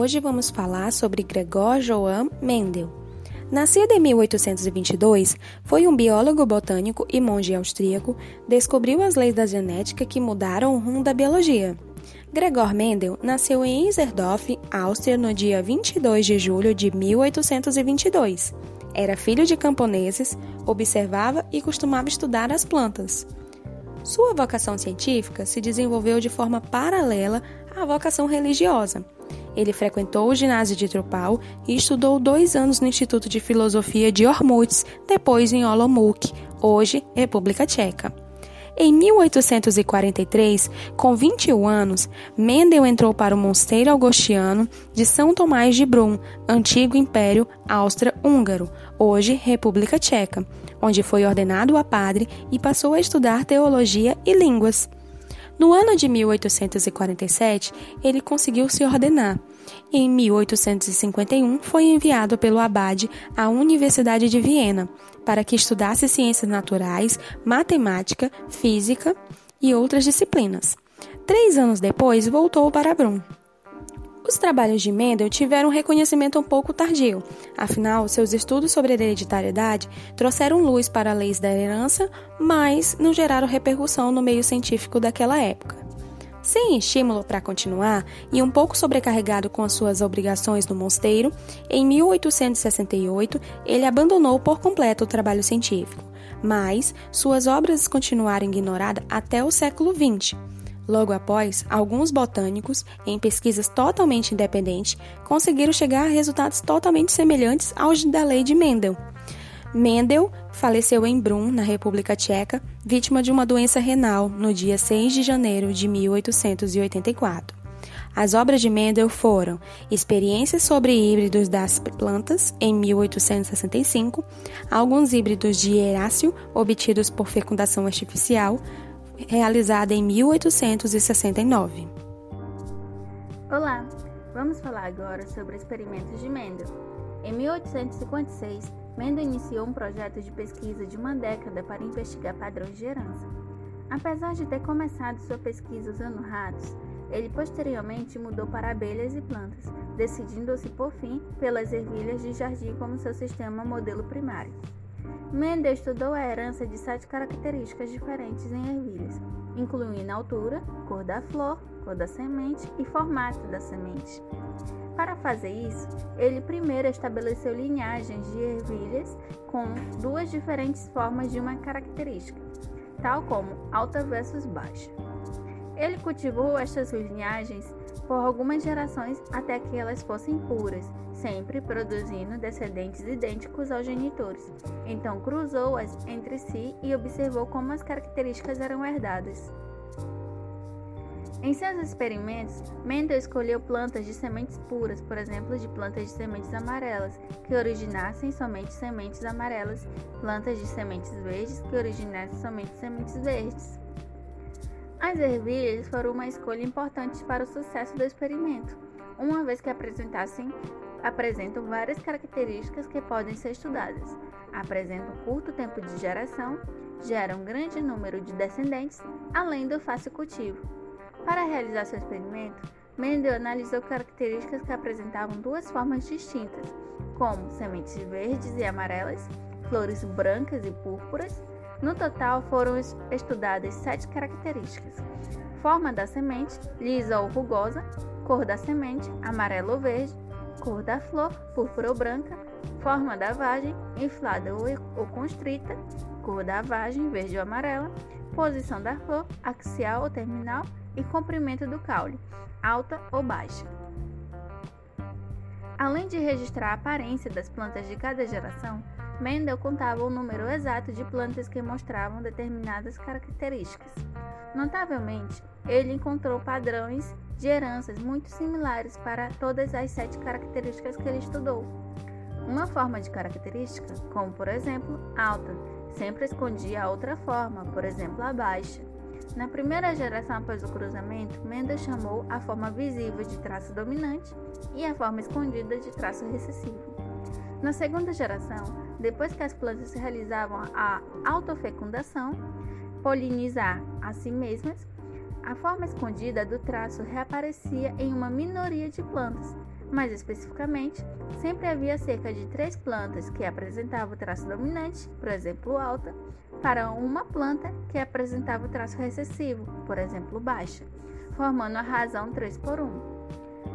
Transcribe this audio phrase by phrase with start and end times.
[0.00, 2.90] Hoje vamos falar sobre Gregor Johann Mendel.
[3.52, 8.16] Nascido em 1822, foi um biólogo botânico e monge austríaco,
[8.48, 11.76] descobriu as leis da genética que mudaram o rumo da biologia.
[12.32, 18.54] Gregor Mendel nasceu em Iserdorf, Áustria, no dia 22 de julho de 1822.
[18.94, 23.26] Era filho de camponeses, observava e costumava estudar as plantas.
[24.02, 27.42] Sua vocação científica se desenvolveu de forma paralela
[27.76, 29.04] à vocação religiosa.
[29.56, 34.26] Ele frequentou o ginásio de Tropal e estudou dois anos no Instituto de Filosofia de
[34.26, 38.12] Ormuz, depois em Olomouc, hoje República Tcheca.
[38.82, 45.84] Em 1843, com 21 anos, Mendel entrou para o Mosteiro Augustiano de São Tomás de
[45.84, 50.46] Brum, antigo Império Áustria-Húngaro, hoje República Tcheca,
[50.80, 54.88] onde foi ordenado a padre e passou a estudar teologia e línguas.
[55.60, 57.70] No ano de 1847,
[58.02, 59.38] ele conseguiu se ordenar.
[59.92, 64.88] Em 1851, foi enviado pelo abade à Universidade de Viena
[65.22, 69.14] para que estudasse ciências naturais, matemática, física
[69.60, 70.78] e outras disciplinas.
[71.26, 73.20] Três anos depois, voltou para Brum.
[74.26, 77.22] Os trabalhos de Mendel tiveram um reconhecimento um pouco tardio,
[77.56, 84.12] afinal, seus estudos sobre hereditariedade trouxeram luz para leis da herança, mas não geraram repercussão
[84.12, 85.76] no meio científico daquela época.
[86.42, 91.32] Sem estímulo para continuar e um pouco sobrecarregado com as suas obrigações no mosteiro,
[91.68, 96.04] em 1868 ele abandonou por completo o trabalho científico,
[96.42, 100.36] mas suas obras continuaram ignoradas até o século XX
[100.90, 108.04] Logo após, alguns botânicos, em pesquisas totalmente independentes, conseguiram chegar a resultados totalmente semelhantes aos
[108.04, 108.96] da lei de Mendel.
[109.72, 115.12] Mendel faleceu em Brum, na República Tcheca, vítima de uma doença renal no dia 6
[115.12, 117.56] de janeiro de 1884.
[118.14, 119.60] As obras de Mendel foram
[119.92, 124.24] Experiências sobre híbridos das plantas, em 1865,
[124.68, 128.60] alguns híbridos de Heráceo obtidos por fecundação artificial,
[129.28, 131.88] realizada em 1869.
[133.50, 133.84] Olá,
[134.32, 136.66] vamos falar agora sobre experimentos de Mendel.
[137.24, 142.86] Em 1856, Mendel iniciou um projeto de pesquisa de uma década para investigar padrões de
[142.86, 143.26] herança.
[143.90, 146.76] Apesar de ter começado sua pesquisa usando ratos,
[147.10, 149.64] ele posteriormente mudou para abelhas e plantas,
[149.96, 154.52] decidindo-se por fim pelas ervilhas de jardim como seu sistema modelo primário.
[155.32, 159.20] Mendel estudou a herança de sete características diferentes em ervilhas,
[159.56, 164.20] incluindo altura, cor da flor, cor da semente e formato da semente.
[164.96, 165.86] Para fazer isso,
[166.18, 169.64] ele primeiro estabeleceu linhagens de ervilhas com
[170.02, 172.40] duas diferentes formas de uma característica,
[173.00, 174.90] tal como alta versus baixa.
[175.76, 177.72] Ele cultivou estas linhagens
[178.10, 184.52] por algumas gerações até que elas fossem puras, sempre produzindo descendentes idênticos aos genitores.
[184.84, 189.52] Então cruzou-as entre si e observou como as características eram herdadas.
[191.40, 196.52] Em seus experimentos, Mendel escolheu plantas de sementes puras, por exemplo, de plantas de sementes
[196.52, 199.86] amarelas, que originassem somente sementes amarelas,
[200.20, 203.79] plantas de sementes verdes, que originassem somente sementes verdes.
[205.00, 208.76] As ervilhas foram uma escolha importante para o sucesso do experimento,
[209.18, 210.52] uma vez que apresentassem
[211.02, 214.16] apresentam várias características que podem ser estudadas.
[214.52, 216.60] Apresentam curto tempo de geração,
[217.02, 219.00] geram um grande número de descendentes,
[219.32, 220.58] além do fácil cultivo.
[221.24, 222.60] Para realizar seu experimento,
[222.98, 226.66] Mendel analisou características que apresentavam duas formas distintas,
[227.16, 229.26] como sementes verdes e amarelas,
[229.68, 231.42] flores brancas e púrpuras.
[231.82, 232.78] No total, foram
[233.10, 234.96] estudadas sete características:
[235.62, 237.82] forma da semente, lisa ou rugosa,
[238.24, 240.14] cor da semente, amarelo ou verde,
[240.60, 242.36] cor da flor, púrpura ou branca,
[242.80, 245.76] forma da vagem, inflada ou constrita,
[246.22, 247.90] cor da vagem, verde ou amarela,
[248.34, 250.64] posição da flor, axial ou terminal
[250.96, 252.20] e comprimento do caule,
[252.62, 253.66] alta ou baixa.
[255.78, 258.82] Além de registrar a aparência das plantas de cada geração,
[259.20, 263.92] Mendel contava o número exato de plantas que mostravam determinadas características.
[264.54, 271.18] Notavelmente, ele encontrou padrões de heranças muito similares para todas as sete características que ele
[271.18, 271.66] estudou.
[272.48, 275.54] Uma forma de característica, como por exemplo alta,
[275.92, 278.80] sempre escondia a outra forma, por exemplo a baixa.
[279.36, 284.34] Na primeira geração após o cruzamento, Mendel chamou a forma visível de traço dominante
[284.74, 286.89] e a forma escondida de traço recessivo.
[287.62, 288.64] Na segunda geração,
[288.98, 292.32] depois que as plantas realizavam a autofecundação,
[293.02, 294.86] polinizar a si mesmas,
[295.42, 299.56] a forma escondida do traço reaparecia em uma minoria de plantas,
[299.90, 301.04] Mais especificamente,
[301.40, 306.14] sempre havia cerca de três plantas que apresentavam o traço dominante, por exemplo, alta,
[306.62, 310.84] para uma planta que apresentava o traço recessivo, por exemplo, baixa,
[311.32, 313.19] formando a razão 3 por 1.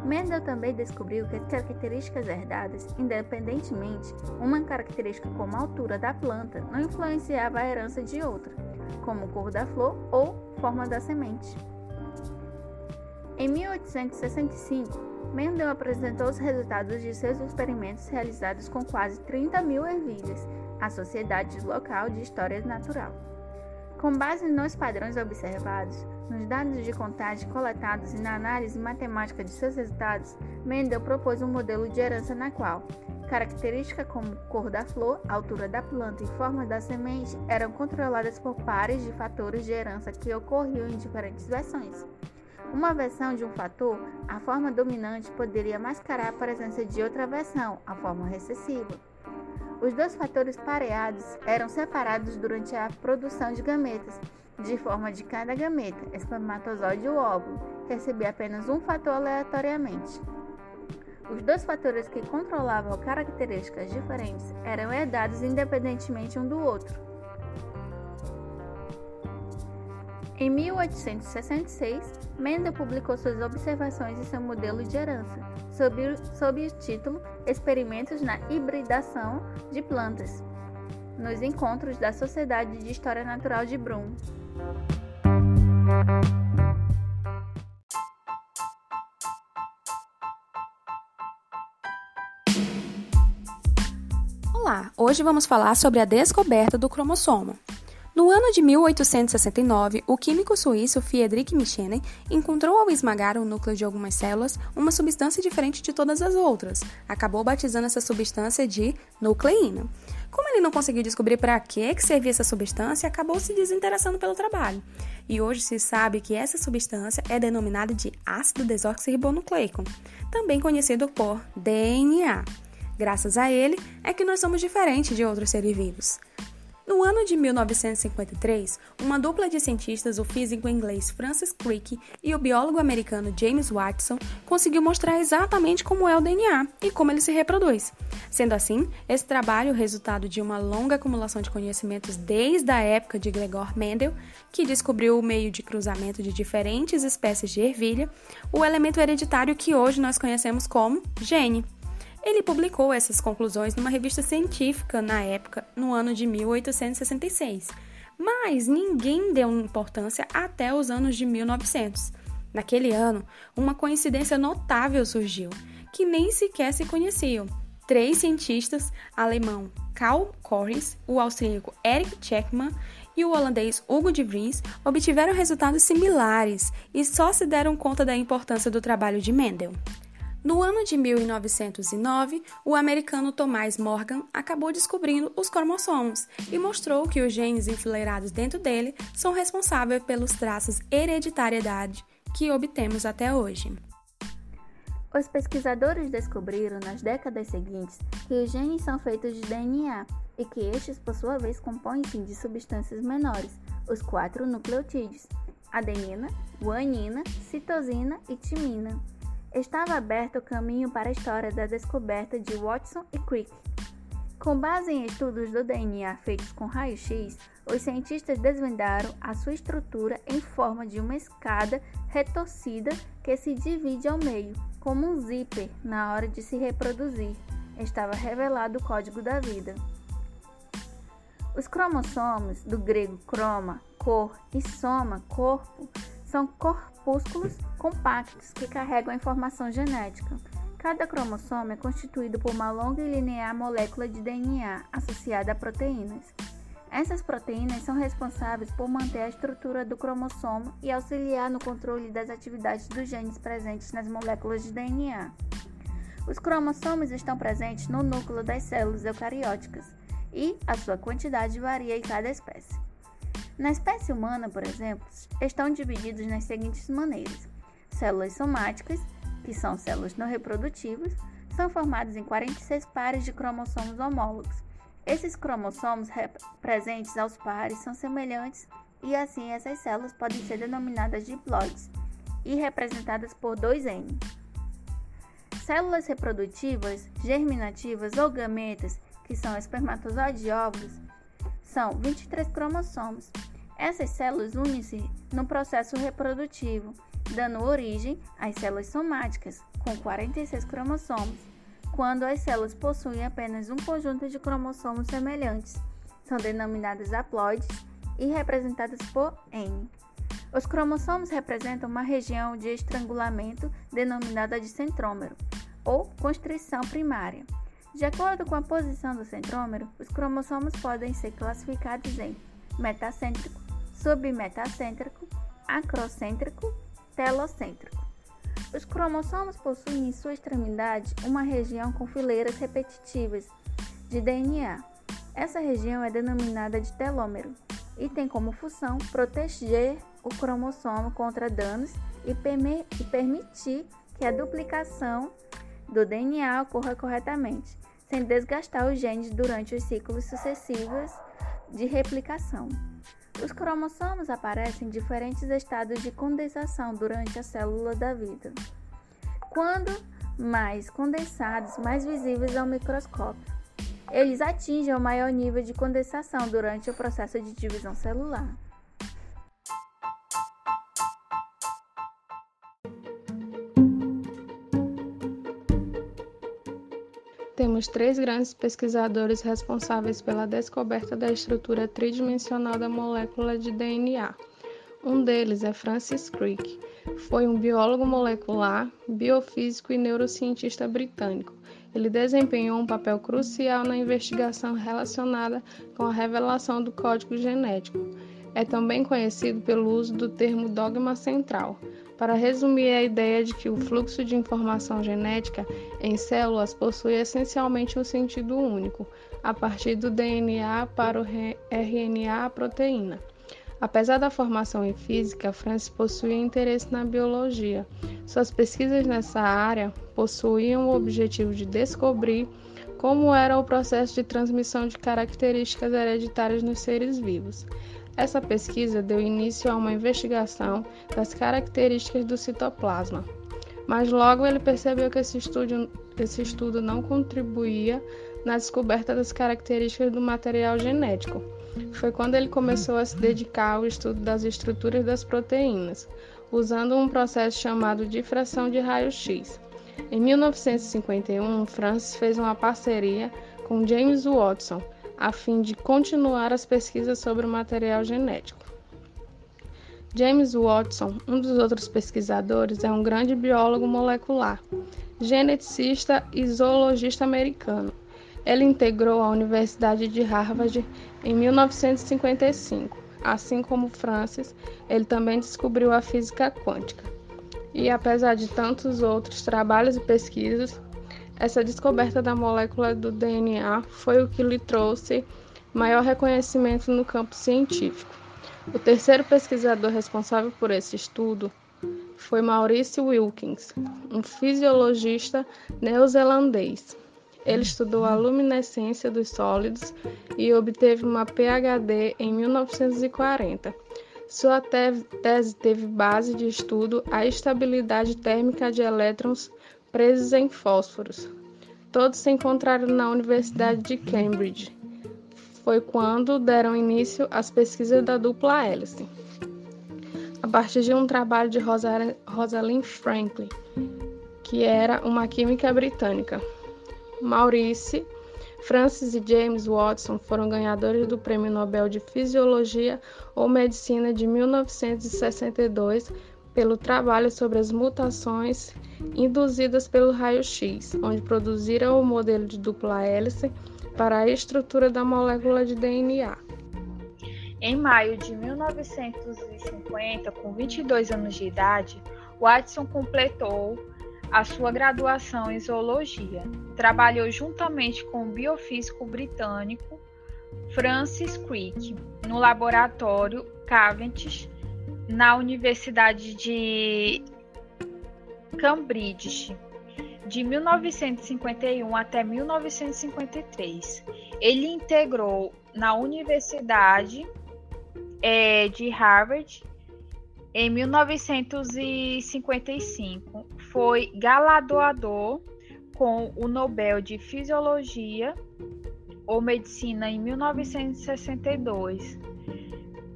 [0.04, 6.60] Mendel também descobriu que as características herdadas, independentemente, uma característica como a altura da planta
[6.70, 8.52] não influenciava a herança de outra,
[9.04, 11.56] como cor da flor ou forma da semente.
[13.38, 20.48] Em 1865, Mendel apresentou os resultados de seus experimentos realizados com quase 30 mil ervilhas
[20.80, 23.35] à Sociedade Local de História Natural.
[24.06, 29.50] Com base nos padrões observados, nos dados de contagem coletados e na análise matemática de
[29.50, 32.86] seus resultados, Mendel propôs um modelo de herança na qual
[33.28, 38.54] características como cor da flor, altura da planta e forma da semente eram controladas por
[38.54, 42.06] pares de fatores de herança que ocorriam em diferentes versões.
[42.72, 43.98] Uma versão de um fator,
[44.28, 49.00] a forma dominante poderia mascarar a presença de outra versão, a forma recessiva.
[49.80, 54.18] Os dois fatores pareados eram separados durante a produção de gametas,
[54.64, 60.20] de forma de cada gameta, espermatozoide ou óvulo, receber apenas um fator aleatoriamente.
[61.30, 66.94] Os dois fatores que controlavam características diferentes eram herdados independentemente um do outro.
[70.38, 75.40] Em 1866, Mendel publicou suas observações e seu modelo de herança,
[75.72, 79.40] sob o, sob o título Experimentos na Hibridação
[79.72, 80.44] de Plantas,
[81.18, 84.14] nos encontros da Sociedade de História Natural de Brum.
[94.54, 97.58] Olá, hoje vamos falar sobre a descoberta do cromossomo.
[98.16, 103.84] No ano de 1869, o químico suíço Friedrich Michenen encontrou ao esmagar o núcleo de
[103.84, 106.80] algumas células uma substância diferente de todas as outras.
[107.06, 109.84] Acabou batizando essa substância de nucleína.
[110.30, 114.34] Como ele não conseguiu descobrir para que, que servia essa substância, acabou se desinteressando pelo
[114.34, 114.82] trabalho.
[115.28, 119.84] E hoje se sabe que essa substância é denominada de ácido desoxirribonucleico,
[120.32, 122.46] também conhecido por DNA.
[122.96, 126.18] Graças a ele é que nós somos diferentes de outros seres vivos.
[126.86, 132.38] No ano de 1953, uma dupla de cientistas, o físico inglês Francis Crick e o
[132.38, 137.32] biólogo americano James Watson, conseguiu mostrar exatamente como é o DNA e como ele se
[137.32, 137.92] reproduz.
[138.30, 143.32] Sendo assim, esse trabalho, resultado de uma longa acumulação de conhecimentos desde a época de
[143.32, 144.14] Gregor Mendel,
[144.52, 148.08] que descobriu o meio de cruzamento de diferentes espécies de ervilha,
[148.52, 151.64] o elemento hereditário que hoje nós conhecemos como gene.
[152.26, 157.68] Ele publicou essas conclusões numa revista científica na época, no ano de 1866.
[158.18, 162.12] Mas ninguém deu importância até os anos de 1900.
[162.52, 163.24] Naquele ano,
[163.56, 165.50] uma coincidência notável surgiu,
[165.92, 167.46] que nem sequer se conheciam.
[167.86, 172.74] Três cientistas, alemão Karl Corris, o austríaco Erich Checkmann
[173.16, 178.16] e o holandês Hugo de Vries, obtiveram resultados similares e só se deram conta da
[178.16, 179.72] importância do trabalho de Mendel.
[180.46, 187.20] No ano de 1909, o americano Thomas Morgan acabou descobrindo os cromossomos e mostrou que
[187.20, 193.76] os genes enfileirados dentro dele são responsáveis pelos traços hereditariedade que obtemos até hoje.
[195.12, 197.98] Os pesquisadores descobriram nas décadas seguintes
[198.28, 200.06] que os genes são feitos de DNA
[200.38, 203.50] e que estes, por sua vez, compõem-se de substâncias menores,
[203.88, 205.26] os quatro nucleotídeos:
[205.72, 206.28] adenina,
[206.62, 208.96] guanina, citosina e timina
[209.60, 213.50] estava aberto o caminho para a história da descoberta de Watson e Crick.
[214.38, 220.20] Com base em estudos do DNA feitos com raio-x, os cientistas desvendaram a sua estrutura
[220.26, 222.90] em forma de uma escada retorcida
[223.22, 227.34] que se divide ao meio, como um zíper na hora de se reproduzir.
[227.78, 229.74] Estava revelado o código da vida.
[231.56, 235.88] Os cromossomos, do grego chroma, cor, e soma, corpo,
[236.26, 240.36] são corpúsculos compactos que carregam a informação genética.
[240.76, 246.34] Cada cromossomo é constituído por uma longa e linear molécula de DNA associada a proteínas.
[246.90, 252.30] Essas proteínas são responsáveis por manter a estrutura do cromossomo e auxiliar no controle das
[252.30, 255.30] atividades dos genes presentes nas moléculas de DNA.
[256.28, 259.86] Os cromossomos estão presentes no núcleo das células eucarióticas
[260.32, 262.85] e a sua quantidade varia em cada espécie.
[263.58, 265.06] Na espécie humana, por exemplo,
[265.40, 267.48] estão divididos nas seguintes maneiras:
[267.90, 269.00] células somáticas,
[269.44, 271.12] que são células não reprodutivas,
[271.54, 274.62] são formadas em 46 pares de cromossomos homólogos.
[275.06, 276.08] Esses cromossomos
[276.60, 278.68] presentes aos pares são semelhantes
[279.02, 281.88] e assim essas células podem ser denominadas diploides
[282.44, 284.06] e representadas por 2N.
[285.64, 291.05] células reprodutivas, germinativas ou gametas, que são espermatozoides e óvulos,
[291.76, 293.30] são 23 cromossomos.
[293.76, 296.94] Essas células unem-se no processo reprodutivo,
[297.34, 301.36] dando origem às células somáticas, com 46 cromossomos,
[301.92, 305.76] quando as células possuem apenas um conjunto de cromossomos semelhantes.
[306.24, 307.68] São denominadas haploides
[308.18, 309.86] e representadas por N.
[310.54, 315.36] Os cromossomos representam uma região de estrangulamento denominada de centrômero,
[315.84, 317.44] ou constrição primária.
[317.96, 322.36] De acordo com a posição do centrômero, os cromossomos podem ser classificados em
[322.78, 323.58] metacêntrico,
[323.94, 325.26] submetacêntrico,
[325.66, 326.74] acrocêntrico,
[327.16, 328.06] telocêntrico.
[328.74, 333.48] Os cromossomos possuem em sua extremidade uma região com fileiras repetitivas
[334.10, 334.84] de DNA.
[335.34, 337.54] Essa região é denominada de telômero
[337.96, 341.94] e tem como função proteger o cromossomo contra danos
[342.26, 343.86] e, permitir
[344.18, 345.32] que a duplicação
[345.88, 347.76] do DNA ocorra corretamente,
[348.08, 351.12] sem desgastar os genes durante os ciclos sucessivos
[351.70, 352.68] de replicação.
[353.42, 358.52] Os cromossomos aparecem em diferentes estados de condensação durante a célula da vida.
[359.50, 359.90] Quando
[360.38, 363.56] mais condensados, mais visíveis ao microscópio.
[364.10, 368.48] Eles atingem o maior nível de condensação durante o processo de divisão celular.
[377.66, 384.32] Temos três grandes pesquisadores responsáveis pela descoberta da estrutura tridimensional da molécula de DNA.
[385.04, 386.78] Um deles é Francis Crick.
[387.28, 391.52] Foi um biólogo molecular, biofísico e neurocientista britânico.
[391.92, 395.60] Ele desempenhou um papel crucial na investigação relacionada
[395.96, 397.98] com a revelação do código genético.
[398.54, 401.80] É também conhecido pelo uso do termo dogma central,
[402.16, 405.66] para resumir a ideia de que o fluxo de informação genética
[406.00, 409.06] em células possui essencialmente um sentido único,
[409.42, 413.20] a partir do DNA para o RNA proteína.
[413.78, 417.86] Apesar da formação em física, Francis possuía interesse na biologia.
[418.26, 422.48] Suas pesquisas nessa área possuíam o objetivo de descobrir
[422.96, 427.66] como era o processo de transmissão de características hereditárias nos seres vivos.
[428.16, 433.22] Essa pesquisa deu início a uma investigação das características do citoplasma,
[433.86, 438.02] mas logo ele percebeu que esse estudo, esse estudo não contribuía
[438.44, 441.42] na descoberta das características do material genético.
[441.92, 446.08] Foi quando ele começou a se dedicar ao estudo das estruturas das proteínas,
[446.50, 449.60] usando um processo chamado difração de raio-x.
[450.10, 453.30] Em 1951, Francis fez uma parceria
[453.64, 454.80] com James Watson
[455.18, 458.64] a fim de continuar as pesquisas sobre o material genético.
[460.14, 464.62] James Watson, um dos outros pesquisadores, é um grande biólogo molecular,
[465.20, 467.92] geneticista e zoologista americano.
[468.46, 470.84] Ele integrou a Universidade de Harvard
[471.22, 472.96] em 1955.
[473.22, 474.54] Assim como Francis,
[474.88, 477.04] ele também descobriu a física quântica.
[477.74, 480.80] E apesar de tantos outros trabalhos e pesquisas,
[481.38, 485.24] essa descoberta da molécula do DNA foi o que lhe trouxe
[485.72, 488.14] maior reconhecimento no campo científico.
[488.74, 491.52] O terceiro pesquisador responsável por esse estudo
[492.16, 493.72] foi Maurice Wilkins,
[494.10, 495.46] um fisiologista
[495.80, 496.96] neozelandês.
[497.44, 499.94] Ele estudou a luminescência dos sólidos
[500.36, 503.74] e obteve uma PhD em 1940.
[504.28, 509.52] Sua tese teve base de estudo a estabilidade térmica de elétrons
[509.96, 511.26] presos em fósforos.
[511.90, 514.70] Todos se encontraram na Universidade de Cambridge.
[515.64, 519.08] Foi quando deram início às pesquisas da dupla hélice.
[520.42, 523.48] A partir de um trabalho de Rosalind Franklin,
[524.42, 526.42] que era uma química britânica.
[527.22, 528.06] Maurice,
[528.64, 533.00] Francis e James Watson foram ganhadores do Prêmio Nobel de Fisiologia
[533.34, 536.12] ou Medicina de 1962
[536.56, 538.74] pelo trabalho sobre as mutações
[539.14, 543.52] induzidas pelo raio-x, onde produziram o modelo de dupla hélice
[543.94, 546.34] para a estrutura da molécula de DNA.
[547.60, 552.02] Em maio de 1950, com 22 anos de idade,
[552.40, 553.78] Watson completou
[554.32, 556.42] a sua graduação em zoologia.
[556.74, 560.00] Trabalhou juntamente com o biofísico britânico
[560.70, 561.94] Francis Crick
[562.26, 564.48] no laboratório Cavendish
[565.08, 567.22] na Universidade de
[568.58, 569.56] Cambridge,
[570.26, 574.04] de 1951 até 1953.
[574.40, 577.24] Ele integrou na Universidade
[578.20, 579.62] é, de Harvard
[580.52, 583.46] em 1955.
[583.70, 585.40] Foi galardoador
[585.94, 588.34] com o Nobel de Fisiologia
[589.26, 592.18] ou Medicina em 1962,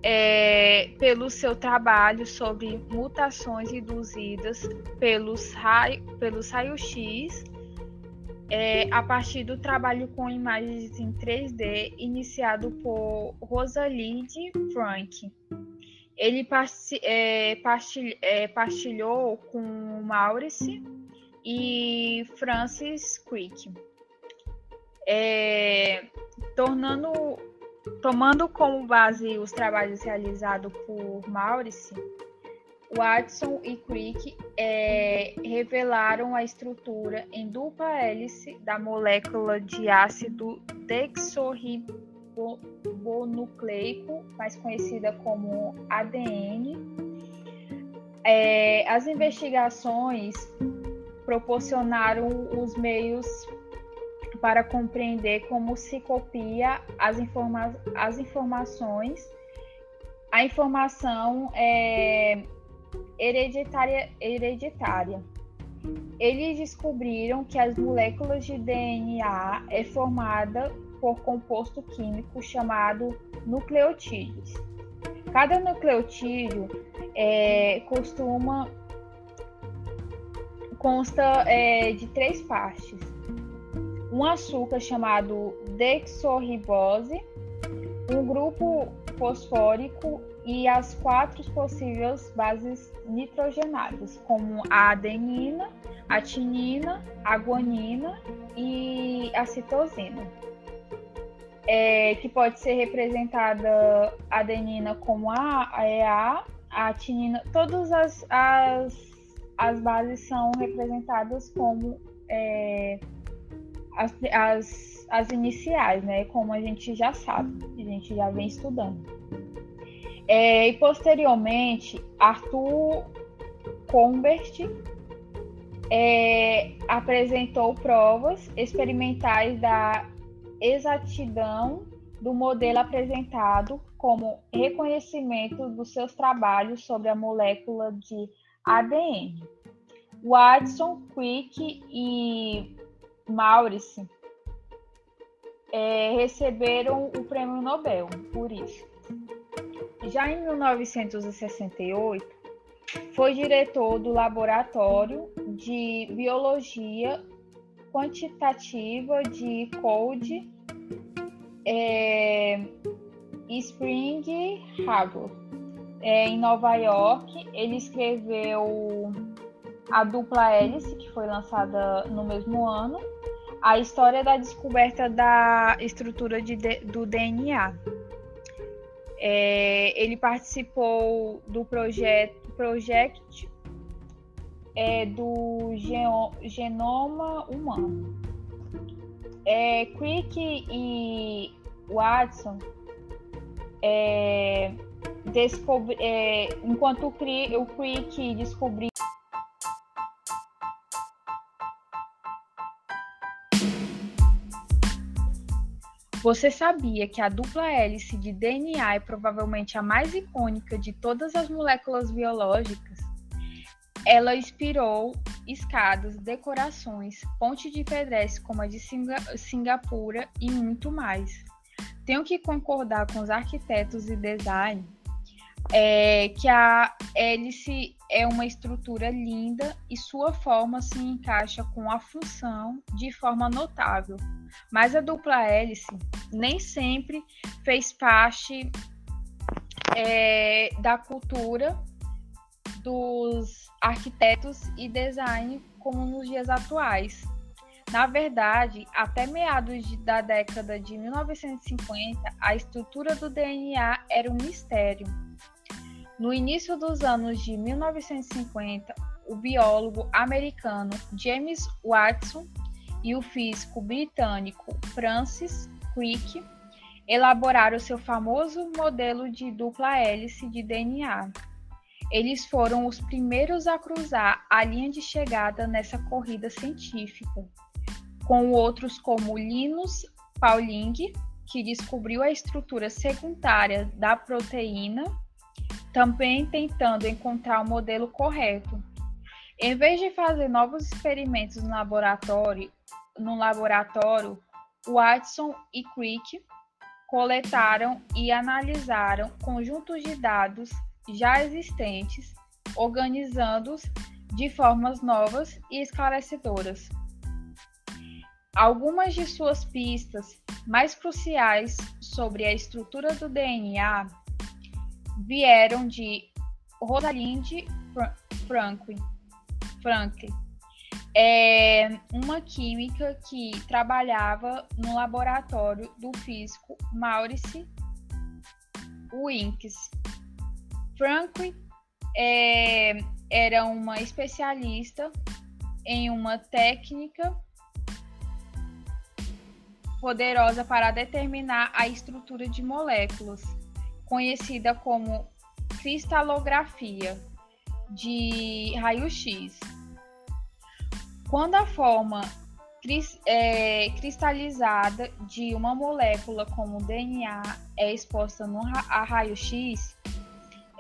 [0.03, 5.55] é, pelo seu trabalho sobre mutações induzidas pelos,
[6.19, 7.45] pelos raio-x,
[8.51, 14.33] é, a partir do trabalho com imagens em 3D iniciado por Rosalind
[14.73, 15.31] Frank.
[16.17, 16.47] Ele
[17.03, 17.57] é,
[18.21, 20.83] é, partilhou com Maurice
[21.45, 23.73] e Francis Crick,
[25.07, 26.05] é,
[26.55, 27.11] tornando,
[28.03, 31.95] tomando como base os trabalhos realizados por Maurice,
[32.97, 42.11] Watson e Crick é, revelaram a estrutura em dupla hélice da molécula de ácido dexorribonucleico
[42.85, 46.77] ribonucleico, mais conhecida como ADN.
[48.25, 50.35] É, as investigações
[51.25, 53.27] proporcionaram os meios
[54.41, 59.29] para compreender como se copia as, informa as informações.
[60.33, 62.43] A informação é
[63.19, 65.23] hereditária, hereditária.
[66.19, 70.71] Eles descobriram que as moléculas de DNA é formada
[71.01, 74.53] por composto químico chamado nucleotídeos.
[75.33, 76.69] Cada nucleotídeo
[77.15, 78.69] é, costuma
[80.79, 82.99] consta é, de três partes:
[84.21, 87.25] um açúcar chamado dexorribose,
[88.11, 95.71] um grupo fosfórico e as quatro possíveis bases nitrogenadas, como a adenina,
[96.07, 98.21] a tinina, a guanina
[98.55, 100.27] e a citosina
[101.67, 109.13] é, que pode ser representada a adenina como A, EA, a tinina, todas as, as,
[109.57, 112.99] as bases são representadas como é,
[114.01, 116.25] as, as, as iniciais, né?
[116.25, 118.99] Como a gente já sabe, a gente já vem estudando.
[120.27, 123.05] É, e posteriormente, Arthur
[123.91, 124.59] Combert
[125.91, 130.09] é, apresentou provas experimentais da
[130.63, 131.85] exatidão
[132.21, 138.31] do modelo apresentado como reconhecimento dos seus trabalhos sobre a molécula de
[138.65, 139.43] ADN.
[140.23, 142.77] Watson, Crick e
[143.31, 144.09] Maurice
[145.73, 148.85] é, receberam o prêmio Nobel por isso.
[150.09, 152.27] Já em 1968,
[153.15, 157.23] foi diretor do Laboratório de Biologia
[157.93, 160.49] quantitativa de Code
[161.67, 162.61] é,
[163.49, 164.25] Spring
[164.87, 165.31] Harbor,
[166.03, 167.49] é, em Nova York.
[167.53, 169.13] Ele escreveu
[169.91, 173.01] a dupla hélice, que foi lançada no mesmo ano,
[173.63, 177.75] a história da descoberta da estrutura de, do DNA.
[179.19, 183.49] É, ele participou do projeto Project
[184.75, 185.73] é, do
[186.43, 188.21] genoma humano.
[189.45, 191.53] É, Crick e
[191.89, 192.59] Watson
[193.83, 194.73] é,
[195.25, 198.90] descobri, é, enquanto o, Crick, o Crick descobriu
[206.23, 211.35] Você sabia que a dupla hélice de DNA é provavelmente a mais icônica de todas
[211.35, 212.99] as moléculas biológicas?
[214.07, 215.15] Ela inspirou
[215.49, 218.79] escadas, decorações, ponte de pedestre como a de
[219.39, 221.43] Singapura e muito mais.
[222.05, 224.85] Tenho que concordar com os arquitetos e design
[225.73, 232.01] é, que a hélice é uma estrutura linda e sua forma se encaixa com a
[232.01, 234.17] função de forma notável.
[234.73, 235.87] Mas a dupla hélice
[236.33, 237.23] nem sempre
[237.65, 238.71] fez parte
[239.97, 241.79] é, da cultura
[242.83, 247.25] dos arquitetos e design como nos dias atuais.
[247.93, 254.35] Na verdade, até meados de, da década de 1950, a estrutura do DNA era um
[254.35, 255.07] mistério.
[256.21, 258.95] No início dos anos de 1950,
[259.27, 262.47] o biólogo americano James Watson
[263.03, 266.45] e o físico britânico Francis Crick
[267.09, 271.33] elaboraram seu famoso modelo de dupla hélice de DNA.
[272.13, 277.49] Eles foram os primeiros a cruzar a linha de chegada nessa corrida científica,
[278.27, 280.05] com outros como Linus
[280.39, 280.93] Pauling,
[281.47, 285.05] que descobriu a estrutura secundária da proteína,
[285.93, 288.83] também tentando encontrar o modelo correto.
[289.59, 292.71] Em vez de fazer novos experimentos no laboratório
[293.19, 294.39] no laboratório,
[294.87, 296.43] Watson e Crick
[297.07, 300.71] coletaram e analisaram conjuntos de dados
[301.13, 302.33] já existentes,
[302.77, 303.83] organizando-os
[304.35, 306.89] de formas novas e esclarecedoras.
[308.55, 314.07] Algumas de suas pistas mais cruciais sobre a estrutura do DNA
[315.27, 316.25] vieram de
[316.81, 317.47] Rosalind
[318.47, 318.97] Franklin,
[319.83, 320.33] Franklin
[321.17, 327.67] é uma química que trabalhava no laboratório do físico Maurice
[329.13, 329.91] Winks.
[330.97, 331.55] Franklin
[332.17, 332.99] é,
[333.31, 335.11] era uma especialista
[335.85, 337.35] em uma técnica
[340.01, 343.43] poderosa para determinar a estrutura de moléculas,
[344.11, 345.25] conhecida como
[345.81, 347.17] cristalografia
[347.91, 349.59] de raio-x.
[351.31, 352.23] Quando a forma
[353.25, 357.41] é, cristalizada de uma molécula como o DNA
[357.79, 359.97] é exposta no, a raio-x,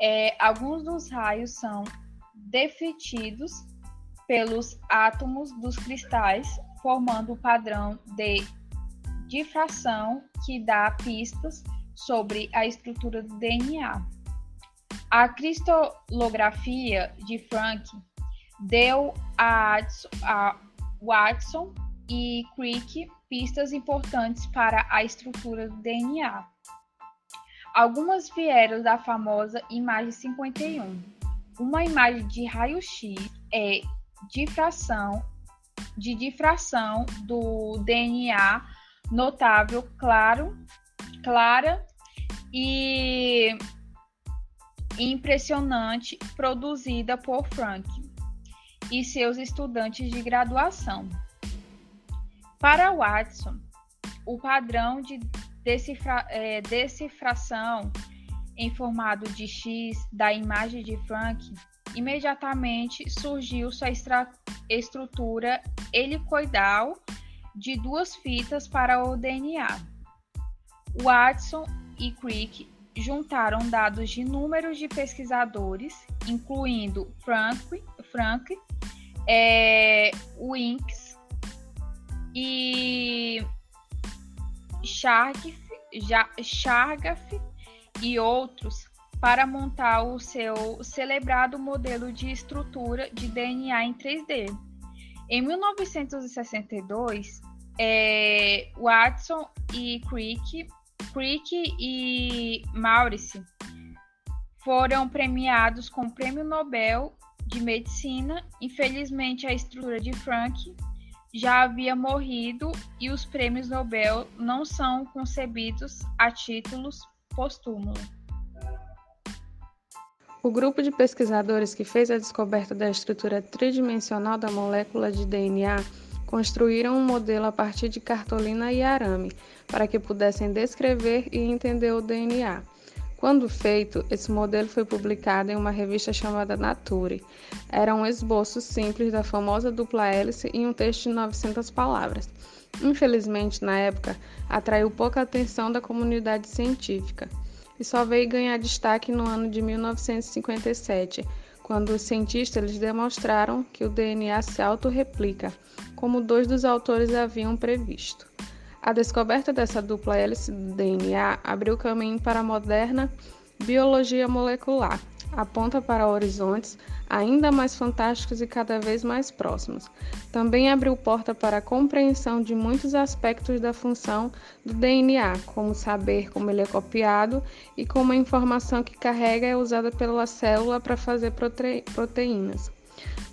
[0.00, 1.84] é, alguns dos raios são
[2.34, 3.52] defletidos
[4.26, 6.48] pelos átomos dos cristais,
[6.82, 8.44] formando o padrão de
[9.28, 11.62] difração que dá pistas
[12.06, 14.02] sobre a estrutura do DNA.
[15.10, 17.84] A cristalografia de Frank
[18.60, 19.78] deu a,
[21.02, 21.74] Watson
[22.08, 26.46] e Crick pistas importantes para a estrutura do DNA.
[27.74, 31.02] Algumas vieram da famosa imagem 51.
[31.58, 33.14] Uma imagem de raio-x
[33.52, 33.80] é
[34.32, 35.24] difração
[35.96, 38.66] de difração do DNA
[39.10, 40.56] notável, claro,
[41.22, 41.84] clara
[42.52, 43.56] e
[44.98, 47.88] impressionante produzida por Frank
[48.90, 51.08] e seus estudantes de graduação.
[52.58, 53.58] Para Watson,
[54.26, 55.18] o padrão de
[55.62, 57.90] decifra, é, decifração
[58.56, 61.52] em formato de X da imagem de Frank,
[61.94, 63.88] imediatamente surgiu sua
[64.68, 66.94] estrutura helicoidal
[67.54, 69.80] de duas fitas para o DNA.
[71.02, 71.64] Watson
[72.00, 75.94] e Crick juntaram dados de números de pesquisadores,
[76.26, 78.58] incluindo Frank, Frank
[79.28, 81.16] é, Winks
[82.34, 83.44] e
[86.42, 87.40] Chargaf,
[88.02, 88.88] e outros
[89.20, 94.58] para montar o seu celebrado modelo de estrutura de DNA em 3D.
[95.28, 97.42] Em 1962,
[97.78, 100.66] é, Watson e Crick,
[101.12, 103.42] Crick e Maurice
[104.64, 107.12] foram premiados com o Prêmio Nobel
[107.46, 108.44] de Medicina.
[108.60, 110.74] Infelizmente, a estrutura de Frank
[111.32, 117.00] já havia morrido e os prêmios Nobel não são concebidos a títulos
[117.34, 118.00] postúmulos.
[120.42, 125.76] O grupo de pesquisadores que fez a descoberta da estrutura tridimensional da molécula de DNA
[126.30, 129.32] construíram um modelo a partir de cartolina e arame
[129.66, 132.62] para que pudessem descrever e entender o DNA.
[133.16, 137.20] Quando feito, esse modelo foi publicado em uma revista chamada Nature.
[137.68, 142.30] Era um esboço simples da famosa dupla hélice em um texto de 900 palavras.
[142.80, 144.16] Infelizmente, na época,
[144.48, 147.28] atraiu pouca atenção da comunidade científica
[147.78, 151.26] e só veio ganhar destaque no ano de 1957,
[151.70, 155.52] quando os cientistas eles demonstraram que o DNA se autorreplica,
[155.94, 158.26] como dois dos autores haviam previsto.
[158.82, 163.08] A descoberta dessa dupla hélice do DNA abriu caminho para a moderna
[163.62, 164.98] biologia molecular,
[165.32, 169.90] aponta para horizontes ainda mais fantásticos e cada vez mais próximos.
[170.30, 174.30] Também abriu porta para a compreensão de muitos aspectos da função
[174.64, 177.42] do DNA, como saber como ele é copiado
[177.76, 182.70] e como a informação que carrega é usada pela célula para fazer prote proteínas.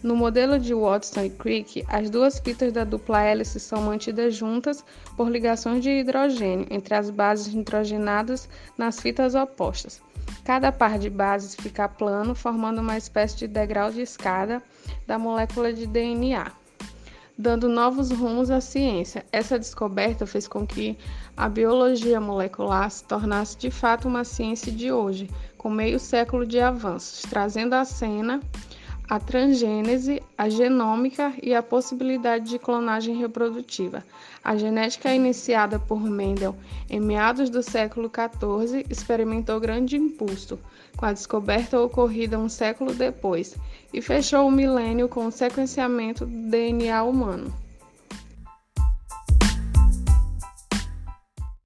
[0.03, 4.85] No modelo de Watson e Crick, as duas fitas da dupla hélice são mantidas juntas
[5.15, 9.99] por ligações de hidrogênio entre as bases nitrogenadas nas fitas opostas.
[10.43, 14.61] Cada par de bases fica plano, formando uma espécie de degrau de escada
[15.07, 16.51] da molécula de DNA,
[17.35, 19.25] dando novos rumos à ciência.
[19.31, 20.95] Essa descoberta fez com que
[21.35, 26.59] a biologia molecular se tornasse de fato uma ciência de hoje, com meio século de
[26.59, 28.39] avanços, trazendo à cena
[29.09, 34.03] a transgênese, a genômica e a possibilidade de clonagem reprodutiva.
[34.43, 36.55] A genética iniciada por Mendel
[36.89, 40.59] em meados do século XIV experimentou grande impulso,
[40.97, 43.55] com a descoberta ocorrida um século depois,
[43.93, 47.66] e fechou o milênio com o sequenciamento do DNA humano.